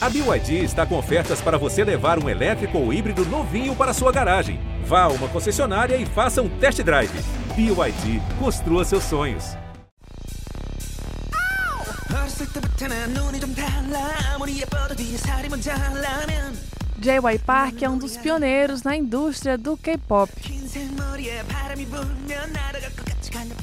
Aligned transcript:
A 0.00 0.08
BYD 0.08 0.62
está 0.62 0.86
com 0.86 0.96
ofertas 0.96 1.40
para 1.40 1.58
você 1.58 1.82
levar 1.82 2.22
um 2.22 2.28
elétrico 2.28 2.78
ou 2.78 2.92
híbrido 2.92 3.24
novinho 3.26 3.74
para 3.74 3.92
sua 3.92 4.12
garagem. 4.12 4.60
Vá 4.84 5.02
a 5.02 5.08
uma 5.08 5.26
concessionária 5.26 5.96
e 5.96 6.06
faça 6.06 6.40
um 6.40 6.48
test 6.48 6.80
drive. 6.82 7.10
BYD, 7.56 8.22
construa 8.38 8.84
seus 8.84 9.02
sonhos. 9.02 9.56
J.Y. 17.00 17.38
Park 17.44 17.82
é 17.82 17.88
um 17.88 17.98
dos 17.98 18.16
pioneiros 18.16 18.84
na 18.84 18.96
indústria 18.96 19.58
do 19.58 19.76
K-pop. 19.76 20.30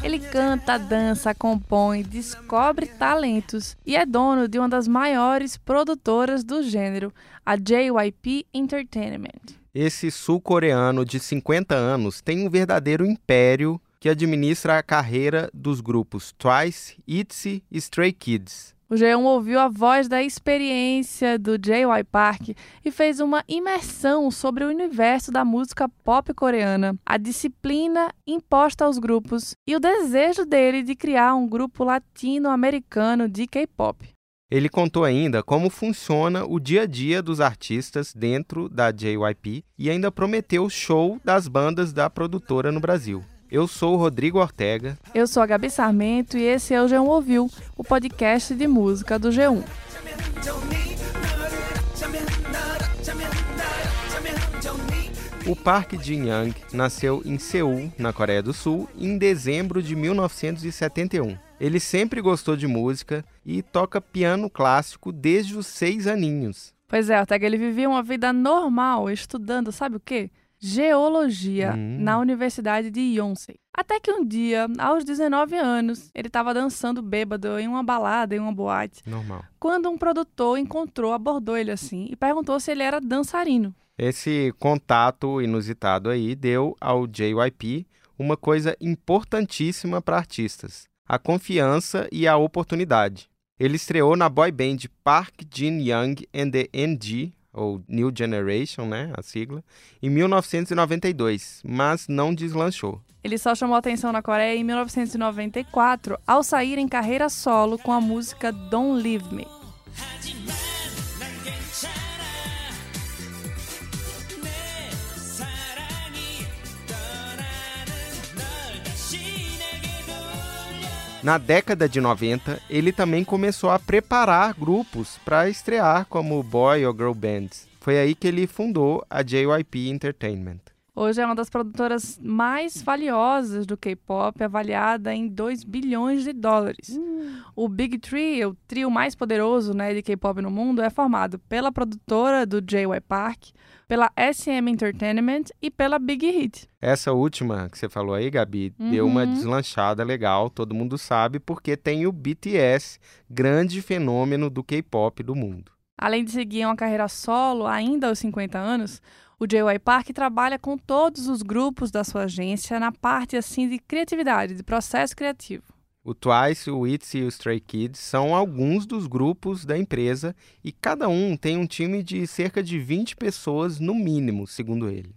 Ele 0.04 0.20
canta, 0.20 0.78
dança, 0.78 1.34
compõe, 1.34 2.04
descobre 2.04 2.86
talentos 2.86 3.76
e 3.86 3.96
é 3.96 4.06
dono 4.06 4.48
de 4.48 4.60
uma 4.60 4.70
das 4.70 4.88
maiores 4.88 5.58
produtoras 5.58 6.44
do 6.44 6.62
gênero, 6.62 7.14
a 7.46 7.56
JYP 7.56 8.46
Entertainment. 8.54 9.56
Esse 9.74 10.12
sul-coreano 10.12 11.04
de 11.04 11.20
50 11.20 11.74
anos 11.76 12.22
tem 12.22 12.46
um 12.46 12.50
verdadeiro 12.50 13.06
império 13.06 13.82
que 14.00 14.10
administra 14.10 14.78
a 14.78 14.84
carreira 14.84 15.50
dos 15.54 15.82
grupos 15.82 16.32
Twice, 16.38 16.98
ITZY 17.08 17.64
e 17.72 17.78
Stray 17.80 18.14
Kids. 18.14 18.75
O 18.96 18.98
G1 18.98 19.26
ouviu 19.26 19.60
a 19.60 19.68
voz 19.68 20.08
da 20.08 20.24
experiência 20.24 21.38
do 21.38 21.58
J.Y. 21.58 22.02
Park 22.06 22.52
e 22.86 22.90
fez 22.90 23.20
uma 23.20 23.44
imersão 23.46 24.32
sobre 24.32 24.64
o 24.64 24.70
universo 24.70 25.34
da 25.34 25.44
música 25.44 25.90
pop 26.02 26.34
coreana, 26.34 26.98
a 27.06 27.18
disciplina 27.18 28.10
imposta 28.26 28.86
aos 28.86 28.98
grupos 28.98 29.54
e 29.68 29.76
o 29.76 29.82
desejo 29.82 30.46
dele 30.46 30.82
de 30.82 30.96
criar 30.96 31.36
um 31.36 31.46
grupo 31.46 31.84
latino-americano 31.84 33.28
de 33.28 33.46
K-pop. 33.48 34.08
Ele 34.50 34.70
contou 34.70 35.04
ainda 35.04 35.44
como 35.44 35.70
funciona 35.70 36.46
o 36.46 36.58
dia 36.58 36.84
a 36.84 36.86
dia 36.86 37.22
dos 37.22 37.42
artistas 37.42 38.14
dentro 38.14 38.70
da 38.70 38.92
JYP 38.92 39.66
e 39.78 39.90
ainda 39.90 40.10
prometeu 40.10 40.70
show 40.70 41.20
das 41.22 41.50
bandas 41.50 41.92
da 41.92 42.10
produtora 42.10 42.72
no 42.72 42.80
Brasil. 42.80 43.26
Eu 43.56 43.70
sou 43.70 43.94
o 43.94 43.98
Rodrigo 43.98 44.38
Ortega. 44.38 44.98
Eu 45.14 45.26
sou 45.26 45.42
a 45.42 45.46
Gabi 45.46 45.70
Sarmento 45.70 46.38
e 46.38 46.44
esse 46.44 46.74
é 46.74 46.82
o 46.82 46.88
G1 46.88 47.08
Ouviu, 47.08 47.50
o 47.78 47.86
podcast 47.86 48.54
de 48.54 48.68
música 48.68 49.18
do 49.18 49.30
G1. 49.30 49.64
O 55.48 55.56
Park 55.56 55.94
Jin-young 55.94 56.54
nasceu 56.74 57.22
em 57.24 57.38
Seul, 57.38 57.94
na 57.98 58.12
Coreia 58.12 58.44
do 58.44 58.52
Sul, 58.52 58.90
em 58.98 59.18
dezembro 59.18 59.82
de 59.82 59.96
1971. 59.96 61.38
Ele 61.58 61.80
sempre 61.80 62.20
gostou 62.20 62.58
de 62.58 62.68
música 62.68 63.24
e 63.46 63.62
toca 63.62 64.02
piano 64.02 64.50
clássico 64.50 65.14
desde 65.14 65.58
os 65.58 65.66
seis 65.66 66.08
aninhos. 66.08 66.74
Pois 66.90 67.10
é, 67.10 67.18
Ortega, 67.18 67.46
ele 67.46 67.58
vivia 67.58 67.88
uma 67.88 68.04
vida 68.04 68.34
normal, 68.34 69.10
estudando, 69.10 69.72
sabe 69.72 69.96
o 69.96 70.00
quê? 70.02 70.30
Geologia 70.66 71.74
hum. 71.76 71.98
na 72.00 72.18
Universidade 72.18 72.90
de 72.90 73.00
Yonsei. 73.00 73.58
Até 73.72 74.00
que 74.00 74.12
um 74.12 74.26
dia, 74.26 74.68
aos 74.80 75.04
19 75.04 75.56
anos, 75.56 76.10
ele 76.16 76.28
estava 76.28 76.54
dançando 76.54 77.02
bêbado 77.02 77.60
em 77.60 77.68
uma 77.68 77.84
balada, 77.84 78.36
em 78.36 78.40
uma 78.40 78.52
boate. 78.52 79.02
Normal. 79.06 79.44
Quando 79.60 79.90
um 79.90 79.98
produtor 79.98 80.58
encontrou, 80.58 81.14
abordou 81.14 81.56
ele 81.56 81.72
assim 81.72 82.08
e 82.10 82.16
perguntou 82.16 82.60
se 82.60 82.72
ele 82.72 82.82
era 82.82 83.00
dançarino. 83.00 83.76
Esse 83.98 84.54
contato 84.58 85.42
inusitado 85.42 86.10
aí 86.10 86.36
deu 86.36 86.76
ao 86.82 87.06
JYP 87.06 87.86
uma 88.18 88.36
coisa 88.36 88.76
importantíssima 88.82 90.02
para 90.02 90.18
artistas: 90.18 90.88
a 91.08 91.20
confiança 91.20 92.08
e 92.12 92.28
a 92.28 92.38
oportunidade. 92.38 93.30
Ele 93.60 93.76
estreou 93.76 94.18
na 94.18 94.28
boy 94.28 94.52
band 94.52 94.78
Park 95.04 95.44
Jin 95.54 95.80
Young 95.80 96.16
and 96.34 96.50
the 96.50 96.68
NG, 96.74 97.34
ou 97.56 97.82
New 97.88 98.12
Generation, 98.16 98.86
né, 98.86 99.12
a 99.16 99.24
sigla, 99.24 99.64
em 100.04 100.10
1992, 100.10 101.62
mas 101.66 102.08
não 102.08 102.36
deslanchou. 102.36 103.02
Ele 103.24 103.38
só 103.40 103.56
chamou 103.56 103.76
atenção 103.76 104.12
na 104.12 104.22
Coreia 104.22 104.56
em 104.56 104.64
1994, 104.64 106.20
ao 106.28 106.44
sair 106.44 106.78
em 106.78 106.88
carreira 106.88 107.28
solo 107.30 107.80
com 107.80 107.92
a 107.92 108.00
música 108.00 108.52
Don't 108.52 109.02
Leave 109.02 109.34
Me. 109.34 109.55
Na 121.26 121.40
década 121.40 121.90
de 121.90 122.00
90, 122.00 122.62
ele 122.70 122.92
também 122.92 123.24
começou 123.24 123.72
a 123.72 123.80
preparar 123.80 124.54
grupos 124.54 125.18
para 125.26 125.50
estrear 125.50 126.06
como 126.06 126.44
boy 126.44 126.86
ou 126.86 126.94
girl 126.94 127.14
bands. 127.14 127.68
Foi 127.82 127.98
aí 127.98 128.14
que 128.14 128.28
ele 128.28 128.46
fundou 128.46 129.04
a 129.10 129.24
JYP 129.24 129.90
Entertainment. 129.90 130.75
Hoje 130.98 131.22
é 131.22 131.26
uma 131.26 131.36
das 131.36 131.50
produtoras 131.50 132.18
mais 132.24 132.82
valiosas 132.82 133.66
do 133.66 133.76
K-pop, 133.76 134.42
avaliada 134.42 135.14
em 135.14 135.28
2 135.28 135.66
bilhões 135.66 136.24
de 136.24 136.32
dólares. 136.32 136.98
Hum. 136.98 137.42
O 137.54 137.68
Big 137.68 138.00
Three, 138.00 138.46
o 138.46 138.56
trio 138.66 138.90
mais 138.90 139.14
poderoso 139.14 139.74
né, 139.74 139.94
de 139.94 140.02
K-pop 140.02 140.42
no 140.42 140.50
mundo, 140.50 140.82
é 140.82 140.90
formado 140.90 141.38
pela 141.50 141.70
produtora 141.70 142.46
do 142.46 142.62
JY 142.62 143.02
Park, 143.06 143.48
pela 143.90 144.10
SM 144.18 144.70
Entertainment 144.70 145.44
e 145.62 145.70
pela 145.70 146.00
Big 146.00 146.26
Hit. 146.32 146.70
Essa 146.82 147.12
última 147.12 147.68
que 147.70 147.78
você 147.78 147.90
falou 147.90 148.16
aí, 148.16 148.30
Gabi, 148.30 148.74
uhum. 148.80 148.92
deu 148.92 149.06
uma 149.06 149.26
uhum. 149.26 149.34
deslanchada 149.34 150.02
legal, 150.02 150.50
todo 150.50 150.74
mundo 150.74 150.98
sabe, 150.98 151.42
porque 151.42 151.76
tem 151.76 152.08
o 152.08 152.12
BTS, 152.14 153.00
grande 153.30 153.82
fenômeno 153.82 154.50
do 154.50 154.64
K-pop 154.64 155.22
do 155.22 155.36
mundo. 155.36 155.74
Além 155.98 156.24
de 156.24 156.32
seguir 156.32 156.66
uma 156.66 156.76
carreira 156.76 157.08
solo 157.08 157.66
ainda 157.66 158.08
aos 158.08 158.20
50 158.20 158.58
anos, 158.58 159.02
o 159.40 159.46
JY 159.46 159.80
Park 159.84 160.10
trabalha 160.10 160.58
com 160.58 160.78
todos 160.78 161.28
os 161.28 161.42
grupos 161.42 161.92
da 161.92 162.04
sua 162.04 162.24
agência 162.24 162.80
na 162.80 162.92
parte 162.92 163.36
assim 163.36 163.68
de 163.68 163.80
criatividade, 163.80 164.56
de 164.56 164.64
processo 164.64 165.16
criativo. 165.16 165.64
O 166.04 166.14
Twice, 166.14 166.70
o 166.70 166.86
ITZY 166.86 167.18
e 167.18 167.24
o 167.24 167.28
Stray 167.30 167.60
Kids 167.60 168.00
são 168.00 168.36
alguns 168.36 168.86
dos 168.86 169.08
grupos 169.08 169.66
da 169.66 169.76
empresa 169.76 170.36
e 170.64 170.72
cada 170.72 171.10
um 171.10 171.36
tem 171.36 171.58
um 171.58 171.66
time 171.66 172.04
de 172.04 172.28
cerca 172.28 172.62
de 172.62 172.78
20 172.78 173.16
pessoas 173.16 173.80
no 173.80 173.96
mínimo, 173.96 174.46
segundo 174.46 174.88
ele. 174.88 175.16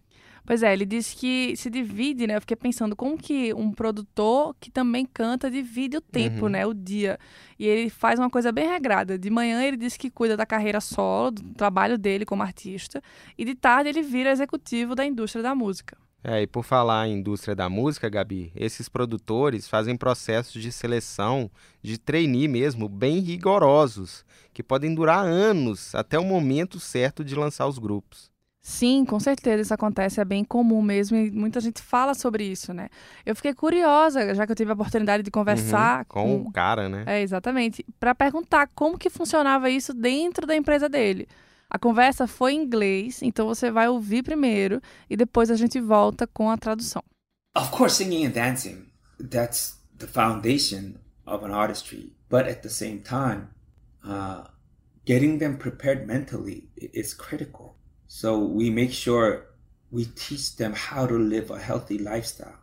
Pois 0.48 0.62
é, 0.62 0.72
ele 0.72 0.86
disse 0.86 1.14
que 1.14 1.54
se 1.58 1.68
divide, 1.68 2.26
né? 2.26 2.34
Eu 2.36 2.40
fiquei 2.40 2.56
pensando 2.56 2.96
como 2.96 3.18
que 3.18 3.52
um 3.52 3.70
produtor 3.70 4.56
que 4.58 4.70
também 4.70 5.04
canta 5.04 5.50
divide 5.50 5.98
o 5.98 6.00
tempo, 6.00 6.44
uhum. 6.44 6.48
né? 6.48 6.64
O 6.64 6.72
dia. 6.72 7.18
E 7.58 7.66
ele 7.66 7.90
faz 7.90 8.18
uma 8.18 8.30
coisa 8.30 8.50
bem 8.50 8.66
regrada. 8.66 9.18
De 9.18 9.28
manhã 9.28 9.62
ele 9.62 9.76
diz 9.76 9.98
que 9.98 10.08
cuida 10.08 10.38
da 10.38 10.46
carreira 10.46 10.80
solo, 10.80 11.32
do 11.32 11.52
trabalho 11.52 11.98
dele 11.98 12.24
como 12.24 12.42
artista, 12.42 13.02
e 13.36 13.44
de 13.44 13.54
tarde 13.54 13.90
ele 13.90 14.00
vira 14.00 14.30
executivo 14.30 14.94
da 14.94 15.04
indústria 15.04 15.42
da 15.42 15.54
música. 15.54 15.98
É, 16.24 16.40
e 16.40 16.46
por 16.46 16.64
falar 16.64 17.06
em 17.06 17.18
indústria 17.18 17.54
da 17.54 17.68
música, 17.68 18.08
Gabi, 18.08 18.50
esses 18.56 18.88
produtores 18.88 19.68
fazem 19.68 19.98
processos 19.98 20.62
de 20.62 20.72
seleção, 20.72 21.50
de 21.82 21.98
trainee 21.98 22.48
mesmo, 22.48 22.88
bem 22.88 23.18
rigorosos, 23.18 24.24
que 24.54 24.62
podem 24.62 24.94
durar 24.94 25.26
anos 25.26 25.94
até 25.94 26.18
o 26.18 26.24
momento 26.24 26.80
certo 26.80 27.22
de 27.22 27.34
lançar 27.34 27.66
os 27.66 27.78
grupos. 27.78 28.37
Sim, 28.68 29.02
com 29.06 29.18
certeza 29.18 29.62
isso 29.62 29.72
acontece, 29.72 30.20
é 30.20 30.24
bem 30.26 30.44
comum 30.44 30.82
mesmo 30.82 31.16
e 31.16 31.30
muita 31.30 31.58
gente 31.58 31.80
fala 31.80 32.12
sobre 32.12 32.44
isso, 32.44 32.74
né? 32.74 32.90
Eu 33.24 33.34
fiquei 33.34 33.54
curiosa, 33.54 34.34
já 34.34 34.44
que 34.44 34.52
eu 34.52 34.56
tive 34.56 34.70
a 34.70 34.74
oportunidade 34.74 35.22
de 35.22 35.30
conversar 35.30 36.00
uhum, 36.00 36.04
com, 36.06 36.42
com 36.42 36.48
o 36.50 36.52
cara, 36.52 36.86
né? 36.86 37.02
É, 37.06 37.22
exatamente, 37.22 37.82
para 37.98 38.14
perguntar 38.14 38.68
como 38.74 38.98
que 38.98 39.08
funcionava 39.08 39.70
isso 39.70 39.94
dentro 39.94 40.46
da 40.46 40.54
empresa 40.54 40.86
dele. 40.86 41.26
A 41.70 41.78
conversa 41.78 42.26
foi 42.26 42.52
em 42.52 42.62
inglês, 42.62 43.22
então 43.22 43.46
você 43.46 43.70
vai 43.70 43.88
ouvir 43.88 44.22
primeiro 44.22 44.82
e 45.08 45.16
depois 45.16 45.50
a 45.50 45.56
gente 45.56 45.80
volta 45.80 46.26
com 46.26 46.50
a 46.50 46.58
tradução. 46.58 47.02
Of 47.56 47.70
course, 47.70 47.96
singing 47.96 48.26
and 48.26 48.32
dancing, 48.32 48.84
that's 49.30 49.80
the 49.96 50.06
foundation 50.06 50.96
of 51.24 51.42
an 51.42 51.52
artistry. 51.52 52.12
But 52.28 52.46
at 52.46 52.60
the 52.60 52.68
same 52.68 52.98
time, 52.98 53.48
uh, 54.04 54.46
getting 55.06 55.38
them 55.38 55.56
prepared 55.56 56.06
mentally 56.06 56.68
is 56.76 57.14
critical. 57.14 57.77
So 58.08 58.38
we 58.38 58.70
make 58.70 58.92
sure 58.92 59.46
we 59.90 60.06
teach 60.06 60.56
them 60.56 60.72
how 60.72 61.06
to 61.06 61.14
live 61.14 61.50
a 61.50 61.58
healthy 61.58 61.98
lifestyle. 61.98 62.56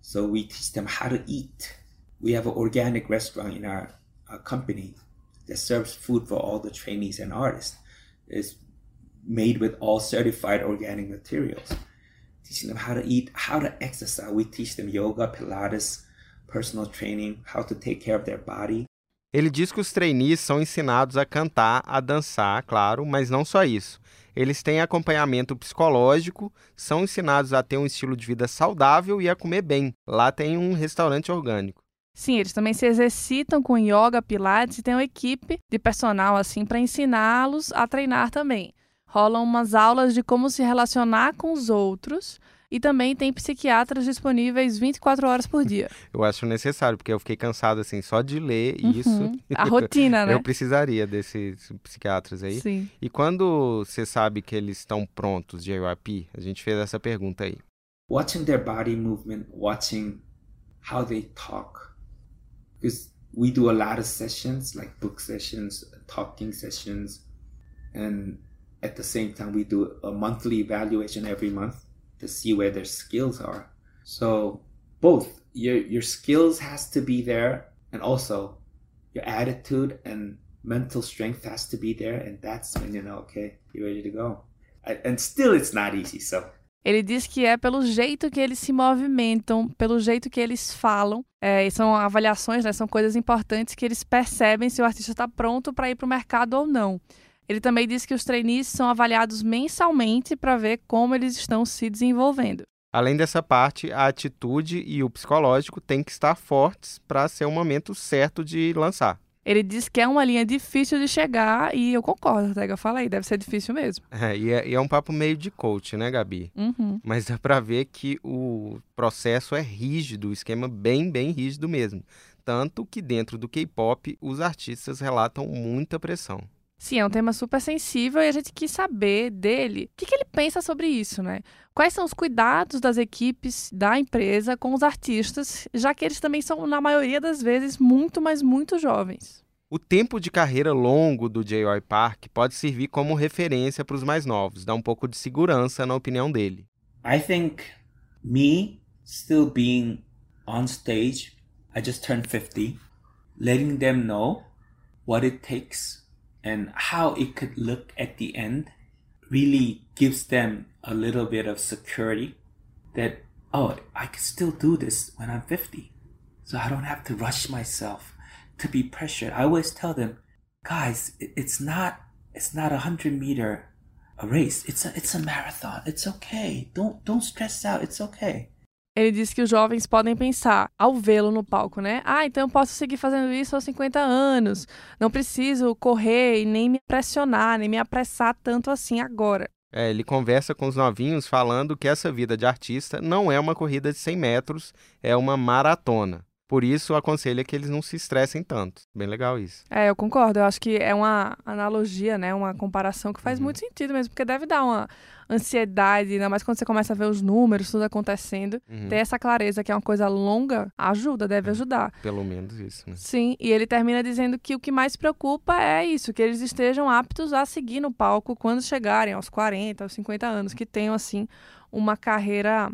So 0.00 0.26
we 0.26 0.44
teach 0.44 0.72
them 0.72 0.86
how 0.86 1.08
to 1.08 1.22
eat. 1.26 1.76
We 2.20 2.32
have 2.32 2.46
an 2.46 2.54
organic 2.54 3.08
restaurant 3.10 3.54
in 3.54 3.66
our, 3.66 3.94
our 4.28 4.38
company 4.38 4.94
that 5.46 5.58
serves 5.58 5.94
food 5.94 6.26
for 6.26 6.36
all 6.36 6.58
the 6.58 6.70
trainees 6.70 7.20
and 7.20 7.32
artists 7.32 7.76
It's 8.26 8.56
made 9.24 9.58
with 9.58 9.76
all 9.80 10.00
certified 10.00 10.62
organic 10.62 11.10
materials. 11.10 11.72
Teaching 12.44 12.68
them 12.68 12.78
how 12.78 12.94
to 12.94 13.04
eat, 13.04 13.30
how 13.34 13.58
to 13.58 13.74
exercise. 13.82 14.32
We 14.32 14.44
teach 14.44 14.76
them 14.76 14.88
yoga, 14.88 15.28
Pilates, 15.28 16.04
personal 16.46 16.86
training, 16.86 17.42
how 17.44 17.62
to 17.62 17.74
take 17.74 18.00
care 18.00 18.16
of 18.16 18.24
their 18.24 18.38
body. 18.38 18.86
Ele 19.32 19.50
diz 19.50 19.72
que 19.72 19.80
os 19.80 19.92
trainees 19.92 20.40
são 20.40 20.62
ensinados 20.62 21.16
a 21.16 21.24
cantar, 21.24 21.82
a 21.84 22.00
dançar, 22.00 22.62
claro, 22.62 23.04
mas 23.04 23.28
não 23.28 23.44
só 23.44 23.64
isso. 23.64 24.00
Eles 24.34 24.62
têm 24.62 24.80
acompanhamento 24.80 25.56
psicológico, 25.56 26.52
são 26.76 27.04
ensinados 27.04 27.52
a 27.52 27.62
ter 27.62 27.78
um 27.78 27.86
estilo 27.86 28.16
de 28.16 28.26
vida 28.26 28.46
saudável 28.46 29.20
e 29.20 29.28
a 29.28 29.36
comer 29.36 29.62
bem. 29.62 29.94
Lá 30.06 30.30
tem 30.30 30.56
um 30.56 30.74
restaurante 30.74 31.32
orgânico. 31.32 31.82
Sim, 32.14 32.38
eles 32.38 32.52
também 32.52 32.72
se 32.72 32.86
exercitam 32.86 33.62
com 33.62 33.76
yoga, 33.76 34.22
pilates 34.22 34.78
e 34.78 34.82
tem 34.82 34.94
uma 34.94 35.04
equipe 35.04 35.58
de 35.70 35.78
personal 35.78 36.36
assim 36.36 36.64
para 36.64 36.78
ensiná-los 36.78 37.72
a 37.72 37.86
treinar 37.86 38.30
também. 38.30 38.72
Rolam 39.06 39.42
umas 39.42 39.74
aulas 39.74 40.14
de 40.14 40.22
como 40.22 40.48
se 40.48 40.62
relacionar 40.62 41.34
com 41.34 41.52
os 41.52 41.68
outros 41.68 42.40
e 42.70 42.80
também 42.80 43.14
tem 43.14 43.32
psiquiatras 43.32 44.04
disponíveis 44.04 44.78
24 44.78 45.26
horas 45.28 45.46
por 45.46 45.64
dia. 45.64 45.88
Eu 46.12 46.24
acho 46.24 46.46
necessário, 46.46 46.96
porque 46.98 47.12
eu 47.12 47.18
fiquei 47.18 47.36
cansado 47.36 47.80
assim 47.80 48.00
só 48.02 48.22
de 48.22 48.38
ler 48.40 48.76
Uhum. 48.82 48.90
isso. 48.90 49.32
A 49.54 49.64
rotina, 49.64 50.24
né? 50.26 50.32
Eu 50.34 50.42
precisaria 50.42 51.06
desses 51.06 51.70
psiquiatras 51.82 52.42
aí. 52.42 52.60
Sim. 52.60 52.88
E 53.00 53.08
quando 53.08 53.84
você 53.84 54.04
sabe 54.06 54.42
que 54.42 54.56
eles 54.56 54.78
estão 54.78 55.06
prontos, 55.14 55.64
JYP, 55.64 56.28
a 56.36 56.40
gente 56.40 56.62
fez 56.62 56.76
essa 56.78 56.98
pergunta 56.98 57.44
aí. 57.44 57.56
watching 58.08 58.44
their 58.44 58.62
body 58.64 58.94
movement, 58.96 59.46
watching 59.50 60.20
how 60.92 61.04
they 61.04 61.22
talk. 61.34 61.78
Because 62.80 63.10
we 63.34 63.50
do 63.50 63.68
a 63.68 63.72
lot 63.72 63.98
of 63.98 64.06
sessions, 64.06 64.74
like 64.74 64.92
book 65.00 65.20
sessions, 65.20 65.84
talking 66.06 66.52
sessions, 66.52 67.26
and 67.94 68.38
at 68.82 68.94
the 68.94 69.02
same 69.02 69.32
time, 69.32 69.52
we 69.52 69.64
do 69.64 69.98
a 70.04 70.12
monthly 70.12 70.60
evaluation 70.60 71.26
every 71.26 71.50
month 71.50 71.76
to 72.18 72.28
see 72.28 72.52
where 72.54 72.70
their 72.70 72.84
skills 72.84 73.40
are. 73.40 73.70
So 74.04 74.60
both 75.00 75.40
your 75.52 75.76
your 75.76 76.02
skills 76.02 76.58
has 76.60 76.90
to 76.90 77.00
be 77.00 77.22
there, 77.22 77.68
and 77.92 78.02
also 78.02 78.58
your 79.14 79.24
attitude 79.24 79.98
and 80.04 80.38
mental 80.62 81.02
strength 81.02 81.44
has 81.44 81.68
to 81.68 81.76
be 81.76 81.94
there, 81.94 82.18
and 82.18 82.40
that's 82.42 82.76
when 82.78 82.94
you 82.94 83.02
know, 83.02 83.18
okay, 83.18 83.58
you're 83.72 83.86
ready 83.86 84.02
to 84.02 84.10
go. 84.10 84.44
And 85.04 85.20
still, 85.20 85.52
it's 85.52 85.72
not 85.72 85.94
easy. 85.94 86.20
So 86.20 86.44
Ele 86.86 87.02
diz 87.02 87.26
que 87.26 87.44
é 87.44 87.56
pelo 87.56 87.82
jeito 87.82 88.30
que 88.30 88.38
eles 88.38 88.60
se 88.60 88.72
movimentam, 88.72 89.68
pelo 89.70 89.98
jeito 89.98 90.30
que 90.30 90.40
eles 90.40 90.72
falam. 90.72 91.24
É, 91.42 91.68
são 91.68 91.96
avaliações, 91.96 92.64
né, 92.64 92.72
são 92.72 92.86
coisas 92.86 93.16
importantes 93.16 93.74
que 93.74 93.84
eles 93.84 94.04
percebem 94.04 94.70
se 94.70 94.80
o 94.80 94.84
artista 94.84 95.10
está 95.10 95.26
pronto 95.26 95.72
para 95.72 95.90
ir 95.90 95.96
para 95.96 96.06
o 96.06 96.08
mercado 96.08 96.54
ou 96.54 96.64
não. 96.64 97.00
Ele 97.48 97.60
também 97.60 97.86
diz 97.86 98.04
que 98.04 98.14
os 98.14 98.24
trainees 98.24 98.66
são 98.66 98.88
avaliados 98.88 99.42
mensalmente 99.42 100.36
para 100.36 100.56
ver 100.56 100.80
como 100.86 101.14
eles 101.14 101.36
estão 101.36 101.64
se 101.64 101.88
desenvolvendo. 101.88 102.64
Além 102.92 103.16
dessa 103.16 103.42
parte, 103.42 103.92
a 103.92 104.06
atitude 104.06 104.82
e 104.86 105.02
o 105.02 105.10
psicológico 105.10 105.80
têm 105.80 106.02
que 106.02 106.10
estar 106.10 106.34
fortes 106.34 106.98
para 107.06 107.28
ser 107.28 107.44
o 107.44 107.50
momento 107.50 107.94
certo 107.94 108.44
de 108.44 108.72
lançar. 108.74 109.20
Ele 109.44 109.62
diz 109.62 109.88
que 109.88 110.00
é 110.00 110.08
uma 110.08 110.24
linha 110.24 110.44
difícil 110.44 110.98
de 110.98 111.06
chegar 111.06 111.72
e 111.72 111.94
eu 111.94 112.02
concordo, 112.02 112.52
Tega. 112.52 112.72
Eu 112.72 112.78
falei, 112.78 113.08
deve 113.08 113.24
ser 113.24 113.38
difícil 113.38 113.72
mesmo. 113.72 114.04
É, 114.10 114.36
e, 114.36 114.50
é, 114.50 114.68
e 114.68 114.74
é 114.74 114.80
um 114.80 114.88
papo 114.88 115.12
meio 115.12 115.36
de 115.36 115.52
coach, 115.52 115.96
né, 115.96 116.10
Gabi? 116.10 116.50
Uhum. 116.56 116.98
Mas 117.04 117.26
dá 117.26 117.38
pra 117.38 117.60
ver 117.60 117.84
que 117.84 118.18
o 118.24 118.80
processo 118.96 119.54
é 119.54 119.60
rígido, 119.60 120.30
o 120.30 120.32
esquema 120.32 120.66
bem, 120.66 121.08
bem 121.10 121.30
rígido 121.30 121.68
mesmo. 121.68 122.02
Tanto 122.44 122.84
que 122.84 123.00
dentro 123.00 123.38
do 123.38 123.48
K-pop, 123.48 124.16
os 124.20 124.40
artistas 124.40 125.00
relatam 125.00 125.46
muita 125.46 126.00
pressão. 126.00 126.40
Sim, 126.78 126.98
é 126.98 127.06
um 127.06 127.10
tema 127.10 127.32
super 127.32 127.60
sensível 127.60 128.22
e 128.22 128.28
a 128.28 128.32
gente 128.32 128.52
quis 128.52 128.70
saber 128.70 129.30
dele 129.30 129.84
o 129.86 129.90
que, 129.96 130.04
que 130.04 130.14
ele 130.14 130.26
pensa 130.26 130.60
sobre 130.60 130.86
isso, 130.86 131.22
né? 131.22 131.40
Quais 131.74 131.92
são 131.92 132.04
os 132.04 132.12
cuidados 132.12 132.80
das 132.80 132.98
equipes 132.98 133.70
da 133.72 133.98
empresa 133.98 134.56
com 134.56 134.74
os 134.74 134.82
artistas, 134.82 135.66
já 135.72 135.94
que 135.94 136.04
eles 136.04 136.20
também 136.20 136.42
são, 136.42 136.66
na 136.66 136.80
maioria 136.80 137.20
das 137.20 137.42
vezes, 137.42 137.78
muito, 137.78 138.20
mas 138.20 138.42
muito 138.42 138.78
jovens. 138.78 139.44
O 139.68 139.78
tempo 139.78 140.20
de 140.20 140.30
carreira 140.30 140.72
longo 140.72 141.28
do 141.28 141.42
J.Y. 141.42 141.80
Park 141.80 142.26
pode 142.32 142.54
servir 142.54 142.88
como 142.88 143.14
referência 143.14 143.84
para 143.84 143.96
os 143.96 144.04
mais 144.04 144.24
novos, 144.24 144.64
dá 144.64 144.74
um 144.74 144.82
pouco 144.82 145.08
de 145.08 145.16
segurança 145.16 145.84
na 145.84 145.94
opinião 145.94 146.30
dele. 146.30 146.66
I 147.04 147.18
think 147.18 147.64
me 148.22 148.80
still 149.04 149.50
being 149.50 150.04
on 150.46 150.64
stage, 150.64 151.36
I 151.74 151.82
just 151.84 152.04
turned 152.04 152.28
50, 152.28 152.78
letting 153.38 153.78
them 153.78 154.04
know 154.04 154.44
what 155.04 155.26
it 155.26 155.38
takes 155.38 156.05
and 156.46 156.72
how 156.74 157.14
it 157.14 157.34
could 157.34 157.58
look 157.58 157.92
at 157.98 158.18
the 158.18 158.36
end 158.36 158.70
really 159.30 159.82
gives 159.96 160.24
them 160.24 160.66
a 160.84 160.94
little 160.94 161.26
bit 161.26 161.46
of 161.46 161.58
security 161.58 162.36
that, 162.94 163.18
oh, 163.52 163.76
I 163.94 164.06
can 164.06 164.20
still 164.20 164.52
do 164.52 164.76
this 164.76 165.10
when 165.16 165.28
I'm 165.28 165.42
50. 165.42 165.92
So 166.44 166.58
I 166.58 166.68
don't 166.68 166.84
have 166.84 167.02
to 167.04 167.16
rush 167.16 167.48
myself 167.48 168.14
to 168.58 168.68
be 168.68 168.84
pressured. 168.84 169.32
I 169.32 169.42
always 169.42 169.72
tell 169.72 169.92
them, 169.92 170.18
guys, 170.62 171.12
it's 171.18 171.60
not, 171.60 172.00
it's 172.32 172.54
not 172.54 172.72
a 172.72 172.78
hundred 172.78 173.18
meter 173.18 173.68
a 174.18 174.26
race. 174.26 174.64
It's 174.64 174.84
a 174.84 174.92
it's 174.96 175.14
a 175.14 175.18
marathon. 175.18 175.82
It's 175.84 176.06
okay. 176.06 176.70
Don't 176.74 177.04
don't 177.04 177.20
stress 177.20 177.64
out. 177.64 177.82
It's 177.82 178.00
okay. 178.00 178.50
Ele 178.96 179.12
diz 179.12 179.34
que 179.34 179.42
os 179.42 179.50
jovens 179.50 179.86
podem 179.86 180.16
pensar, 180.16 180.70
ao 180.78 180.94
vê-lo 180.94 181.30
no 181.30 181.44
palco, 181.44 181.82
né? 181.82 182.00
Ah, 182.02 182.24
então 182.24 182.44
eu 182.44 182.48
posso 182.48 182.72
seguir 182.72 182.96
fazendo 182.96 183.30
isso 183.30 183.54
aos 183.54 183.62
50 183.64 183.98
anos. 183.98 184.66
Não 184.98 185.10
preciso 185.10 185.76
correr 185.76 186.40
e 186.40 186.46
nem 186.46 186.70
me 186.70 186.80
pressionar, 186.88 187.58
nem 187.58 187.68
me 187.68 187.76
apressar 187.76 188.34
tanto 188.42 188.70
assim 188.70 189.00
agora. 189.00 189.50
É, 189.70 189.90
ele 189.90 190.02
conversa 190.02 190.54
com 190.54 190.66
os 190.66 190.76
novinhos 190.76 191.26
falando 191.26 191.76
que 191.76 191.86
essa 191.86 192.10
vida 192.10 192.38
de 192.38 192.46
artista 192.46 192.98
não 193.02 193.30
é 193.30 193.38
uma 193.38 193.54
corrida 193.54 193.92
de 193.92 193.98
100 193.98 194.16
metros, 194.16 194.72
é 195.02 195.14
uma 195.14 195.36
maratona. 195.36 196.24
Por 196.48 196.62
isso, 196.62 196.94
aconselha 196.94 197.42
que 197.44 197.56
eles 197.56 197.68
não 197.68 197.82
se 197.82 197.96
estressem 197.96 198.42
tanto. 198.42 198.82
Bem 198.94 199.08
legal 199.08 199.38
isso. 199.38 199.64
É, 199.68 199.90
eu 199.90 199.96
concordo. 199.96 200.38
Eu 200.38 200.44
acho 200.44 200.60
que 200.60 200.76
é 200.76 200.94
uma 200.94 201.36
analogia, 201.44 202.16
né? 202.16 202.32
Uma 202.32 202.54
comparação 202.54 203.12
que 203.12 203.20
faz 203.20 203.38
Uhum. 203.38 203.44
muito 203.44 203.58
sentido 203.58 203.92
mesmo, 203.92 204.10
porque 204.10 204.24
deve 204.24 204.46
dar 204.46 204.62
uma 204.62 204.88
ansiedade, 205.28 206.12
ainda 206.12 206.28
mais 206.28 206.42
quando 206.42 206.56
você 206.58 206.64
começa 206.64 206.92
a 206.92 206.96
ver 206.96 207.06
os 207.06 207.20
números, 207.20 207.70
tudo 207.70 207.82
acontecendo. 207.84 208.60
Uhum, 208.68 208.88
Ter 208.88 208.96
essa 208.96 209.18
clareza 209.18 209.62
que 209.64 209.72
é 209.72 209.74
uma 209.74 209.82
coisa 209.82 210.06
longa 210.08 210.72
ajuda, 210.78 211.26
deve 211.26 211.50
ajudar. 211.50 211.92
Pelo 212.00 212.24
menos 212.24 212.58
isso, 212.60 212.88
né? 212.88 212.94
Sim, 212.96 213.36
e 213.40 213.50
ele 213.50 213.66
termina 213.66 214.02
dizendo 214.02 214.38
que 214.38 214.54
o 214.54 214.60
que 214.60 214.70
mais 214.70 214.96
preocupa 214.96 215.60
é 215.60 215.84
isso, 215.84 216.12
que 216.12 216.22
eles 216.22 216.40
estejam 216.40 216.88
aptos 216.88 217.32
a 217.32 217.44
seguir 217.44 217.80
no 217.80 217.92
palco 217.92 218.36
quando 218.36 218.62
chegarem 218.62 219.14
aos 219.14 219.28
40, 219.28 219.84
aos 219.84 219.92
50 219.92 220.26
anos, 220.26 220.54
que 220.54 220.64
tenham, 220.64 220.94
assim, 220.94 221.26
uma 221.72 221.96
carreira 221.96 222.70